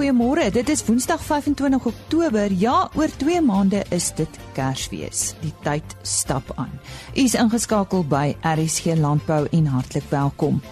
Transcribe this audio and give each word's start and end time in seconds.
goeiemôre. 0.00 0.48
Dit 0.50 0.68
is 0.72 0.80
Woensdag 0.84 1.20
25 1.20 1.84
Oktober. 1.84 2.52
Ja, 2.56 2.88
oor 2.96 3.10
2 3.20 3.40
maande 3.44 3.82
is 3.92 4.08
dit 4.16 4.38
Kersfees. 4.56 5.34
Die 5.42 5.52
tyd 5.60 5.84
stap 6.02 6.54
aan. 6.56 6.72
U 7.12 7.20
is 7.20 7.36
ingeskakel 7.36 8.06
by 8.08 8.32
RSG 8.40 8.96
Landbou 8.96 9.44
en 9.52 9.68
hartlik 9.68 10.08
welkom. 10.08 10.62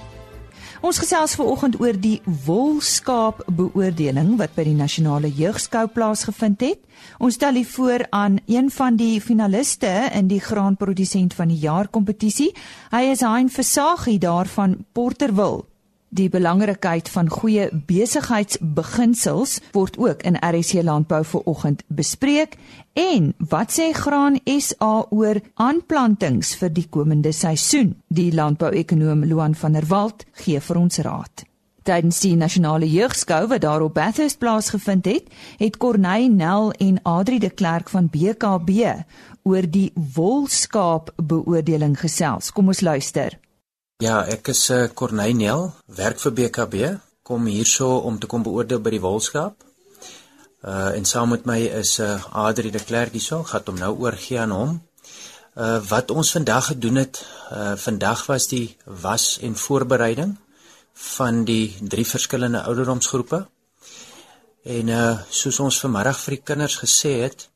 Ons 0.81 1.03
gesels 1.03 1.35
veraloggend 1.37 1.77
oor 1.83 2.01
die 2.01 2.23
wolskaap 2.47 3.43
beoordeling 3.53 4.39
wat 4.41 4.57
by 4.57 4.65
die 4.71 4.77
nasionale 4.79 5.29
jeugskou 5.29 5.85
plaasgevind 5.93 6.65
het. 6.65 6.81
Ons 7.21 7.37
stel 7.37 7.61
u 7.61 7.67
voor 7.69 8.07
aan 8.09 8.41
een 8.47 8.73
van 8.73 8.97
die 8.97 9.19
finaliste 9.21 9.93
in 10.09 10.33
die 10.33 10.41
graanprodusent 10.41 11.37
van 11.37 11.53
die 11.53 11.61
jaar 11.69 11.93
kompetisie. 11.93 12.55
Hy 12.95 13.11
is 13.13 13.27
Hein 13.27 13.53
Versagie 13.53 14.17
daarvan 14.23 14.87
Porterville. 14.97 15.68
Die 16.09 16.31
belangrikheid 16.33 17.09
van 17.13 17.29
goeie 17.29 17.67
besigheidsbeginsels 17.87 19.59
word 19.75 19.99
ook 20.01 20.23
in 20.25 20.39
RC 20.41 20.81
Landbou 20.83 21.21
vanoggend 21.25 21.83
bespreek 21.87 22.55
en 22.97 23.35
wat 23.51 23.75
sê 23.77 23.91
Graan 23.93 24.39
SA 24.45 25.05
oor 25.11 25.37
aanplantings 25.61 26.55
vir 26.57 26.73
die 26.73 26.87
komende 26.89 27.33
seisoen? 27.37 27.93
Die 28.09 28.33
landbouekonoom 28.33 29.27
Loan 29.29 29.55
van 29.55 29.77
der 29.77 29.85
Walt 29.93 30.25
gee 30.33 30.61
vir 30.61 30.81
ons 30.81 30.99
raad. 31.05 31.45
Tydens 31.85 32.21
die 32.25 32.37
nasionale 32.37 32.89
jeugskou 32.89 33.47
wat 33.53 33.61
daar 33.67 33.85
op 33.85 33.95
Bathurst 33.95 34.41
plaasgevind 34.41 35.05
het, 35.09 35.29
het 35.61 35.77
Corneille 35.77 36.33
Nel 36.33 36.73
en 36.73 37.03
Adri 37.03 37.39
de 37.39 37.51
Klerk 37.51 37.93
van 37.93 38.09
BKB 38.09 38.97
oor 39.45 39.69
die 39.69 39.93
wolskaap 40.17 41.13
beoordeling 41.21 41.99
gesels. 42.01 42.49
Kom 42.53 42.73
ons 42.73 42.81
luister. 42.81 43.37
Ja, 43.99 44.21
ek 44.31 44.53
is 44.53 44.61
eh, 44.71 44.85
Corneynel, 44.95 45.73
werk 45.99 46.21
vir 46.23 46.31
BKB, 46.31 46.91
kom 47.27 47.49
hierso 47.51 47.97
om 48.07 48.21
te 48.23 48.29
kom 48.31 48.45
beoordeel 48.47 48.79
by 48.79 48.93
die 48.95 49.01
wolskaap. 49.03 49.65
Uh 50.63 50.93
en 50.95 51.09
saam 51.11 51.33
met 51.35 51.49
my 51.51 51.57
is 51.81 51.97
uh, 51.99 52.13
Adri 52.31 52.71
de 52.71 52.79
Klerk 52.79 53.17
hierso, 53.17 53.41
gaan 53.43 53.67
hom 53.67 53.81
nou 53.81 53.91
oorgie 54.05 54.39
aan 54.39 54.55
hom. 54.55 54.77
Uh 55.59 55.81
wat 55.91 56.15
ons 56.15 56.31
vandag 56.37 56.69
gedoen 56.71 57.03
het, 57.03 57.19
uh 57.51 57.75
vandag 57.75 58.23
was 58.31 58.47
die 58.53 58.77
was 59.03 59.27
en 59.43 59.59
voorbereiding 59.59 60.37
van 61.17 61.43
die 61.49 61.75
drie 61.83 62.07
verskillende 62.07 62.63
ouderdomsgroepe. 62.71 63.45
En 64.79 64.93
uh 64.95 65.17
soos 65.29 65.59
ons 65.67 65.81
vanmiddag 65.83 66.23
vir 66.23 66.37
die 66.37 66.45
kinders 66.53 66.79
gesê 66.85 67.17
het, 67.25 67.49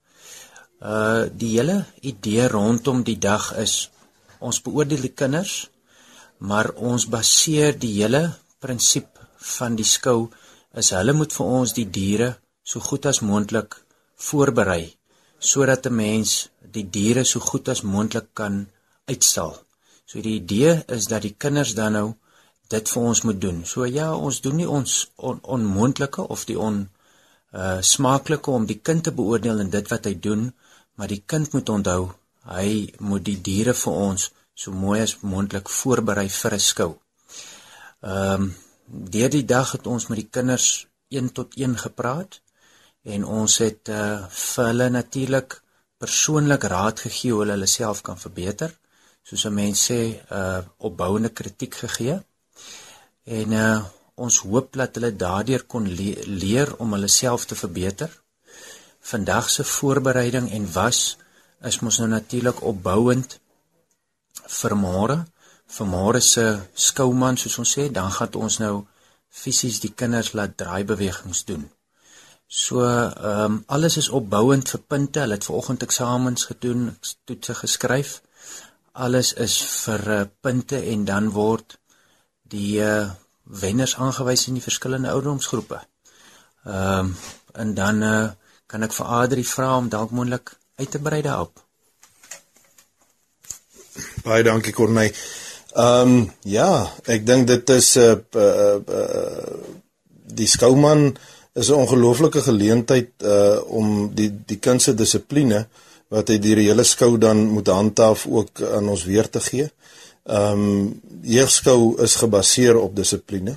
uh 0.82 1.30
die 1.30 1.54
hele 1.54 1.84
idee 2.00 2.50
rondom 2.50 3.06
die 3.06 3.20
dag 3.30 3.52
is 3.62 3.92
ons 4.40 4.58
beoordeel 4.66 5.06
die 5.06 5.14
kinders 5.14 5.60
maar 6.48 6.72
ons 6.90 7.06
baseer 7.14 7.76
die 7.84 7.92
hele 8.00 8.22
prinsip 8.64 9.20
van 9.56 9.76
die 9.78 9.86
skou 9.96 10.18
is 10.82 10.90
hulle 10.96 11.14
moet 11.18 11.34
vir 11.36 11.52
ons 11.58 11.74
die 11.76 11.88
diere 11.98 12.30
so 12.70 12.80
goed 12.88 13.06
as 13.10 13.20
moontlik 13.28 13.76
voorberei 14.28 14.84
sodat 15.50 15.86
'n 15.86 15.96
mens 16.04 16.30
die 16.76 16.86
diere 16.96 17.24
so 17.24 17.40
goed 17.40 17.68
as 17.68 17.82
moontlik 17.82 18.28
kan 18.40 18.54
uitstal. 19.12 19.52
So 20.06 20.20
die 20.20 20.36
idee 20.42 20.72
is 20.96 21.06
dat 21.06 21.22
die 21.22 21.34
kinders 21.42 21.74
dan 21.74 21.92
nou 21.92 22.08
dit 22.68 22.88
vir 22.92 23.02
ons 23.02 23.22
moet 23.22 23.40
doen. 23.40 23.64
So 23.64 23.84
ja, 23.84 24.14
ons 24.16 24.40
doen 24.40 24.56
nie 24.56 24.68
ons 24.68 25.10
on, 25.16 25.38
onmoontlike 25.42 26.22
of 26.34 26.44
die 26.50 26.58
on 26.58 26.88
uh 27.62 27.80
smaaklike 27.80 28.50
om 28.50 28.66
die 28.66 28.80
kind 28.86 29.04
te 29.04 29.12
beoordeel 29.12 29.58
in 29.60 29.70
dit 29.70 29.88
wat 29.92 30.04
hy 30.08 30.14
doen, 30.28 30.54
maar 30.96 31.08
die 31.08 31.22
kind 31.26 31.52
moet 31.52 31.68
onthou 31.68 32.12
hy 32.56 32.92
moet 32.98 33.24
die 33.24 33.40
diere 33.48 33.74
vir 33.74 33.92
ons 33.92 34.30
so 34.54 34.70
mooi 34.72 35.00
as 35.00 35.16
moontlik 35.20 35.68
voorberei 35.68 36.28
vir 36.28 36.54
'n 36.54 36.60
skou. 36.70 36.92
Ehm 38.00 38.42
um, 38.42 38.54
deur 38.86 39.30
die 39.30 39.44
dag 39.44 39.72
het 39.72 39.86
ons 39.86 40.06
met 40.06 40.18
die 40.18 40.30
kinders 40.36 40.86
1 41.08 41.32
tot 41.32 41.54
1 41.54 41.78
gepraat 41.78 42.40
en 43.02 43.24
ons 43.24 43.58
het 43.58 43.88
uh 43.88 44.26
vir 44.28 44.64
hulle 44.70 44.88
natuurlik 44.90 45.62
persoonlik 45.98 46.62
raad 46.74 47.00
gegee 47.00 47.32
hoe 47.32 47.40
hulle 47.40 47.56
hulle 47.56 47.66
self 47.66 48.02
kan 48.06 48.18
verbeter, 48.18 48.70
soos 49.22 49.44
'n 49.46 49.54
mens 49.54 49.78
sê 49.90 50.00
uh 50.38 50.60
opbouende 50.76 51.30
kritiek 51.38 51.74
gegee. 51.84 52.16
En 53.24 53.52
uh 53.52 53.84
ons 54.14 54.38
hoop 54.38 54.72
dat 54.80 54.94
hulle 54.94 55.16
daardeur 55.16 55.62
kon 55.72 55.84
le 55.98 56.10
leer 56.26 56.76
om 56.82 56.92
hulle 56.92 57.08
self 57.08 57.44
te 57.44 57.54
verbeter. 57.54 58.10
Vandag 59.00 59.50
se 59.50 59.64
voorbereiding 59.64 60.50
en 60.50 60.72
was 60.72 61.16
is 61.62 61.80
mos 61.80 61.98
nou 61.98 62.08
natuurlik 62.08 62.62
opbouend 62.62 63.40
vir 64.60 64.74
môre, 64.76 65.18
vir 65.76 65.86
môre 65.88 66.20
se 66.20 66.44
skouman 66.86 67.38
soos 67.40 67.58
ons 67.62 67.76
sê, 67.76 67.88
dan 67.88 68.10
gaan 68.12 68.40
ons 68.46 68.58
nou 68.60 68.74
fisies 69.32 69.80
die 69.80 69.94
kinders 69.96 70.34
laat 70.36 70.58
draai 70.60 70.84
bewegings 70.84 71.44
doen. 71.48 71.64
So 72.52 72.84
ehm 72.84 73.44
um, 73.44 73.64
alles 73.66 73.96
is 73.96 74.10
opbouend 74.18 74.68
vir 74.68 74.80
punte. 74.92 75.20
Hulle 75.20 75.38
het 75.38 75.48
vanoggend 75.48 75.82
eksamens 75.82 76.44
gedoen, 76.50 76.82
toetse 77.24 77.54
geskryf. 77.54 78.10
Alles 78.92 79.32
is 79.32 79.54
vir 79.84 80.02
uh, 80.16 80.20
punte 80.40 80.82
en 80.92 81.06
dan 81.08 81.30
word 81.32 81.78
die 82.54 82.76
uh, 82.84 83.08
wenners 83.64 83.96
aangewys 83.96 84.46
in 84.48 84.60
die 84.60 84.66
verskillende 84.68 85.14
ouderdomsgroepe. 85.14 85.80
Ehm 86.66 86.98
um, 86.98 87.16
en 87.52 87.74
dan 87.74 88.02
uh, 88.02 88.30
kan 88.66 88.84
ek 88.84 88.92
vir 88.96 89.08
Adri 89.20 89.42
vra 89.44 89.76
om 89.76 89.88
dalk 89.92 90.12
moontlik 90.16 90.54
uit 90.80 90.90
te 90.90 91.00
brei 91.00 91.22
daarop. 91.24 91.64
Baie 94.22 94.44
dankie 94.46 94.72
Corney. 94.72 95.10
Ehm 95.74 96.10
um, 96.10 96.26
ja, 96.46 96.68
ek 97.10 97.24
dink 97.26 97.48
dit 97.48 97.70
is 97.74 97.96
'n 97.98 98.22
uh, 98.36 98.42
uh, 98.42 98.76
uh, 98.98 99.56
die 100.38 100.46
skouman 100.46 101.16
is 101.54 101.70
'n 101.70 101.80
ongelooflike 101.82 102.42
geleentheid 102.42 103.10
uh 103.24 103.58
om 103.66 104.14
die 104.14 104.30
die 104.46 104.58
kindse 104.58 104.94
dissipline 104.94 105.66
wat 106.08 106.28
hy 106.28 106.38
die 106.38 106.54
hele 106.54 106.84
skou 106.84 107.18
dan 107.18 107.46
moet 107.56 107.66
handhaaf 107.66 108.26
ook 108.26 108.62
aan 108.62 108.88
ons 108.88 109.04
weer 109.04 109.28
te 109.28 109.40
gee. 109.40 109.70
Ehm 110.26 110.52
um, 110.52 111.00
jeugskou 111.22 111.98
is 112.02 112.14
gebaseer 112.16 112.78
op 112.78 112.96
dissipline. 112.96 113.56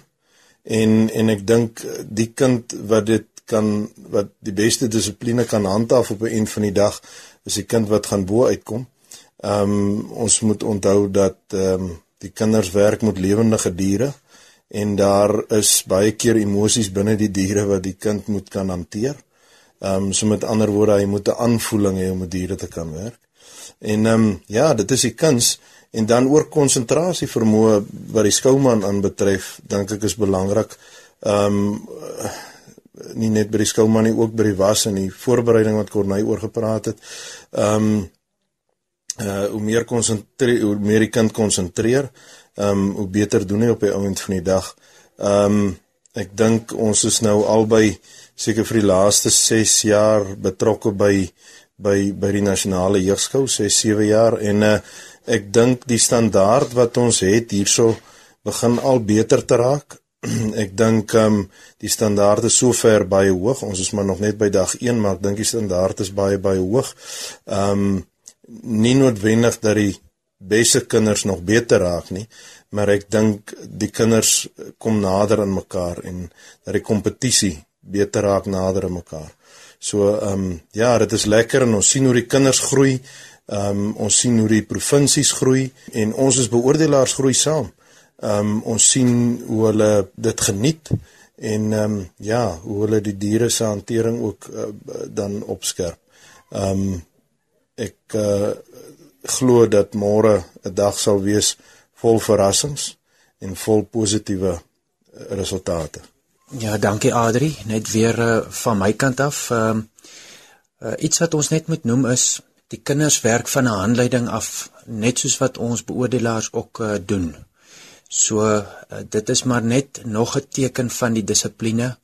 En 0.64 1.10
en 1.14 1.30
ek 1.30 1.48
dink 1.48 1.86
die 2.10 2.32
kind 2.34 2.74
wat 2.88 3.06
dit 3.06 3.28
kan 3.46 3.90
wat 4.10 4.34
die 4.40 4.54
beste 4.54 4.88
dissipline 4.88 5.46
kan 5.46 5.66
handhaaf 5.66 6.12
op 6.12 6.22
'n 6.22 6.34
een 6.38 6.48
van 6.48 6.62
die 6.62 6.78
dag 6.84 7.02
is 7.44 7.54
die 7.54 7.70
kind 7.70 7.88
wat 7.88 8.06
gaan 8.06 8.26
bo 8.26 8.46
uitkom. 8.46 8.88
Ehm 9.46 9.72
um, 9.72 10.12
ons 10.26 10.40
moet 10.42 10.64
onthou 10.64 11.00
dat 11.12 11.38
ehm 11.54 11.84
um, 11.86 11.94
die 12.24 12.32
kinders 12.34 12.72
werk 12.72 13.02
met 13.02 13.20
lewendige 13.20 13.76
diere 13.76 14.14
en 14.68 14.96
daar 14.96 15.34
is 15.54 15.84
baie 15.86 16.16
keer 16.18 16.40
emosies 16.40 16.90
binne 16.92 17.14
die 17.20 17.30
diere 17.32 17.66
wat 17.70 17.84
die 17.84 17.98
kind 18.06 18.28
moet 18.28 18.50
kan 18.50 18.70
hanteer. 18.74 19.16
Ehm 19.80 20.08
um, 20.08 20.14
so 20.14 20.26
met 20.26 20.44
ander 20.44 20.72
woorde, 20.72 20.98
hy 21.00 21.06
moet 21.06 21.28
'n 21.30 21.40
aanvoeling 21.48 21.98
hê 21.98 22.10
om 22.12 22.20
met 22.24 22.32
diere 22.32 22.56
te 22.56 22.68
kan 22.68 22.92
werk. 22.94 23.20
En 23.80 24.06
ehm 24.06 24.26
um, 24.26 24.42
ja, 24.48 24.74
dit 24.74 24.92
is 24.92 25.02
die 25.02 25.14
kuns 25.14 25.60
en 25.92 26.06
dan 26.06 26.28
oor 26.28 26.50
konsentrasie 26.50 27.28
vermoë 27.28 27.84
wat 28.12 28.24
die 28.24 28.32
skouman 28.40 28.84
aanbetref, 28.84 29.60
dink 29.62 29.92
ek 29.92 30.04
is 30.04 30.16
belangrik. 30.16 30.78
Ehm 31.20 31.64
um, 31.64 31.82
nie 33.14 33.30
net 33.30 33.50
by 33.52 33.58
die 33.58 33.68
skouman 33.68 34.08
nie, 34.08 34.16
ook 34.16 34.32
by 34.36 34.44
die 34.44 34.58
was 34.58 34.86
en 34.86 34.96
die 34.96 35.12
voorbereiding 35.12 35.76
wat 35.76 35.90
Corneil 35.92 36.28
oor 36.28 36.40
gepraat 36.40 36.86
het. 36.86 36.98
Ehm 37.52 37.90
um, 37.94 38.04
uh 39.24 39.46
hoe 39.52 39.62
meer 39.62 39.86
konsentreer 39.86 40.62
hoe 40.62 40.76
meer 40.80 41.06
die 41.06 41.14
kind 41.14 41.32
konsentreer, 41.32 42.10
ehm 42.56 42.70
um, 42.70 42.92
hoe 43.00 43.08
beter 43.08 43.48
doen 43.48 43.62
hy 43.62 43.74
op 43.74 43.84
die 43.84 43.94
ouend 43.94 44.20
van 44.20 44.38
die 44.38 44.46
dag. 44.46 44.76
Ehm 45.18 45.60
um, 45.60 45.74
ek 46.16 46.32
dink 46.32 46.72
ons 46.80 47.04
is 47.04 47.20
nou 47.22 47.44
albei 47.44 47.98
seker 48.36 48.64
vir 48.68 48.80
die 48.80 48.88
laaste 48.88 49.32
6 49.32 49.74
jaar 49.90 50.24
betrokke 50.40 50.94
by 50.96 51.28
by 51.76 51.98
by 52.16 52.32
die 52.32 52.44
nasionale 52.44 53.02
jeugskou, 53.04 53.48
6 53.52 53.82
7 53.88 54.08
jaar 54.08 54.40
en 54.40 54.64
uh 54.64 54.78
ek 55.26 55.48
dink 55.50 55.88
die 55.90 55.98
standaard 55.98 56.76
wat 56.78 56.98
ons 57.02 57.24
het 57.26 57.52
hierso 57.52 57.96
begin 58.46 58.78
al 58.80 59.00
beter 59.00 59.42
te 59.46 59.58
raak. 59.58 59.98
ek 60.64 60.76
dink 60.78 61.14
ehm 61.16 61.40
um, 61.40 61.46
die 61.82 61.92
standaard 61.92 62.48
is 62.50 62.58
sover 62.58 63.08
baie 63.08 63.32
hoog. 63.32 63.64
Ons 63.64 63.80
is 63.80 63.92
maar 63.92 64.06
nog 64.06 64.20
net 64.20 64.38
by 64.38 64.50
dag 64.50 64.76
1, 64.80 65.00
maar 65.00 65.18
ek 65.18 65.24
dink 65.24 65.42
die 65.42 65.48
standaard 65.48 66.04
is 66.06 66.14
baie 66.14 66.38
baie 66.38 66.60
hoog. 66.60 66.92
Ehm 67.46 67.88
um, 67.88 68.04
nie 68.48 68.96
noodwendig 68.96 69.60
dat 69.60 69.76
die 69.80 69.96
beste 70.38 70.86
kinders 70.86 71.24
nog 71.24 71.42
beter 71.42 71.80
raak 71.80 72.12
nie, 72.14 72.26
maar 72.76 72.92
ek 72.94 73.08
dink 73.10 73.54
die 73.66 73.90
kinders 73.90 74.48
kom 74.78 75.00
nader 75.02 75.42
aan 75.46 75.56
mekaar 75.56 76.04
en 76.04 76.28
dat 76.66 76.76
die 76.76 76.84
kompetisie 76.86 77.56
beter 77.80 78.26
raak 78.28 78.50
nader 78.52 78.90
aan 78.90 79.00
mekaar. 79.00 79.32
So 79.80 80.16
ehm 80.16 80.34
um, 80.34 80.62
ja, 80.72 80.98
dit 80.98 81.12
is 81.14 81.26
lekker 81.26 81.66
en 81.66 81.76
ons 81.80 81.90
sien 81.90 82.06
hoe 82.06 82.16
die 82.16 82.28
kinders 82.28 82.60
groei. 82.60 83.00
Ehm 83.46 83.82
um, 83.82 83.96
ons 84.08 84.20
sien 84.20 84.40
hoe 84.40 84.50
die 84.50 84.66
provinsies 84.66 85.32
groei 85.40 85.68
en 85.94 86.14
ons 86.14 86.40
as 86.42 86.50
beoordelaars 86.50 87.14
groei 87.14 87.34
saam. 87.34 87.72
Ehm 88.22 88.56
um, 88.56 88.62
ons 88.76 88.92
sien 88.92 89.12
hoe 89.48 89.66
hulle 89.68 89.92
dit 90.16 90.46
geniet 90.50 90.94
en 91.36 91.74
ehm 91.74 91.84
um, 91.84 92.00
ja, 92.18 92.46
hoe 92.64 92.80
hulle 92.86 93.02
die 93.02 93.18
diere 93.18 93.50
se 93.50 93.68
hantering 93.68 94.22
ook 94.22 94.50
uh, 94.54 94.70
dan 95.10 95.44
opskerp. 95.44 96.00
Ehm 96.52 96.88
um, 96.88 97.04
ek 97.76 98.16
uh, 98.16 98.52
glo 99.24 99.68
dat 99.68 99.94
môre 99.94 100.44
'n 100.64 100.74
dag 100.74 101.00
sal 101.00 101.22
wees 101.22 101.58
vol 101.94 102.20
verrassings 102.20 102.98
en 103.40 103.56
vol 103.56 103.84
positiewe 103.84 104.62
resultate. 105.30 106.02
Ja, 106.60 106.78
dankie 106.78 107.14
Adri. 107.14 107.56
Net 107.66 107.92
weer 107.92 108.20
uh, 108.20 108.42
van 108.50 108.78
my 108.78 108.94
kant 108.94 109.20
af. 109.20 109.50
Ehm 109.50 109.78
uh, 109.78 109.84
uh, 110.86 110.94
iets 110.98 111.20
wat 111.24 111.34
ons 111.34 111.50
net 111.50 111.68
moet 111.68 111.84
noem 111.84 112.06
is 112.12 112.42
die 112.74 112.82
kinders 112.82 113.22
werk 113.22 113.48
van 113.48 113.64
'n 113.64 113.80
handleiding 113.82 114.28
af 114.30 114.70
net 114.86 115.20
soos 115.20 115.38
wat 115.38 115.58
ons 115.58 115.84
beoordelaars 115.84 116.54
ook 116.54 116.80
uh, 116.80 116.96
doen. 117.06 117.36
So 118.08 118.46
uh, 118.46 118.64
dit 119.10 119.30
is 119.30 119.44
maar 119.44 119.64
net 119.64 120.02
nog 120.06 120.38
'n 120.38 120.48
teken 120.50 120.90
van 120.90 121.14
die 121.14 121.24
dissipline 121.24 121.98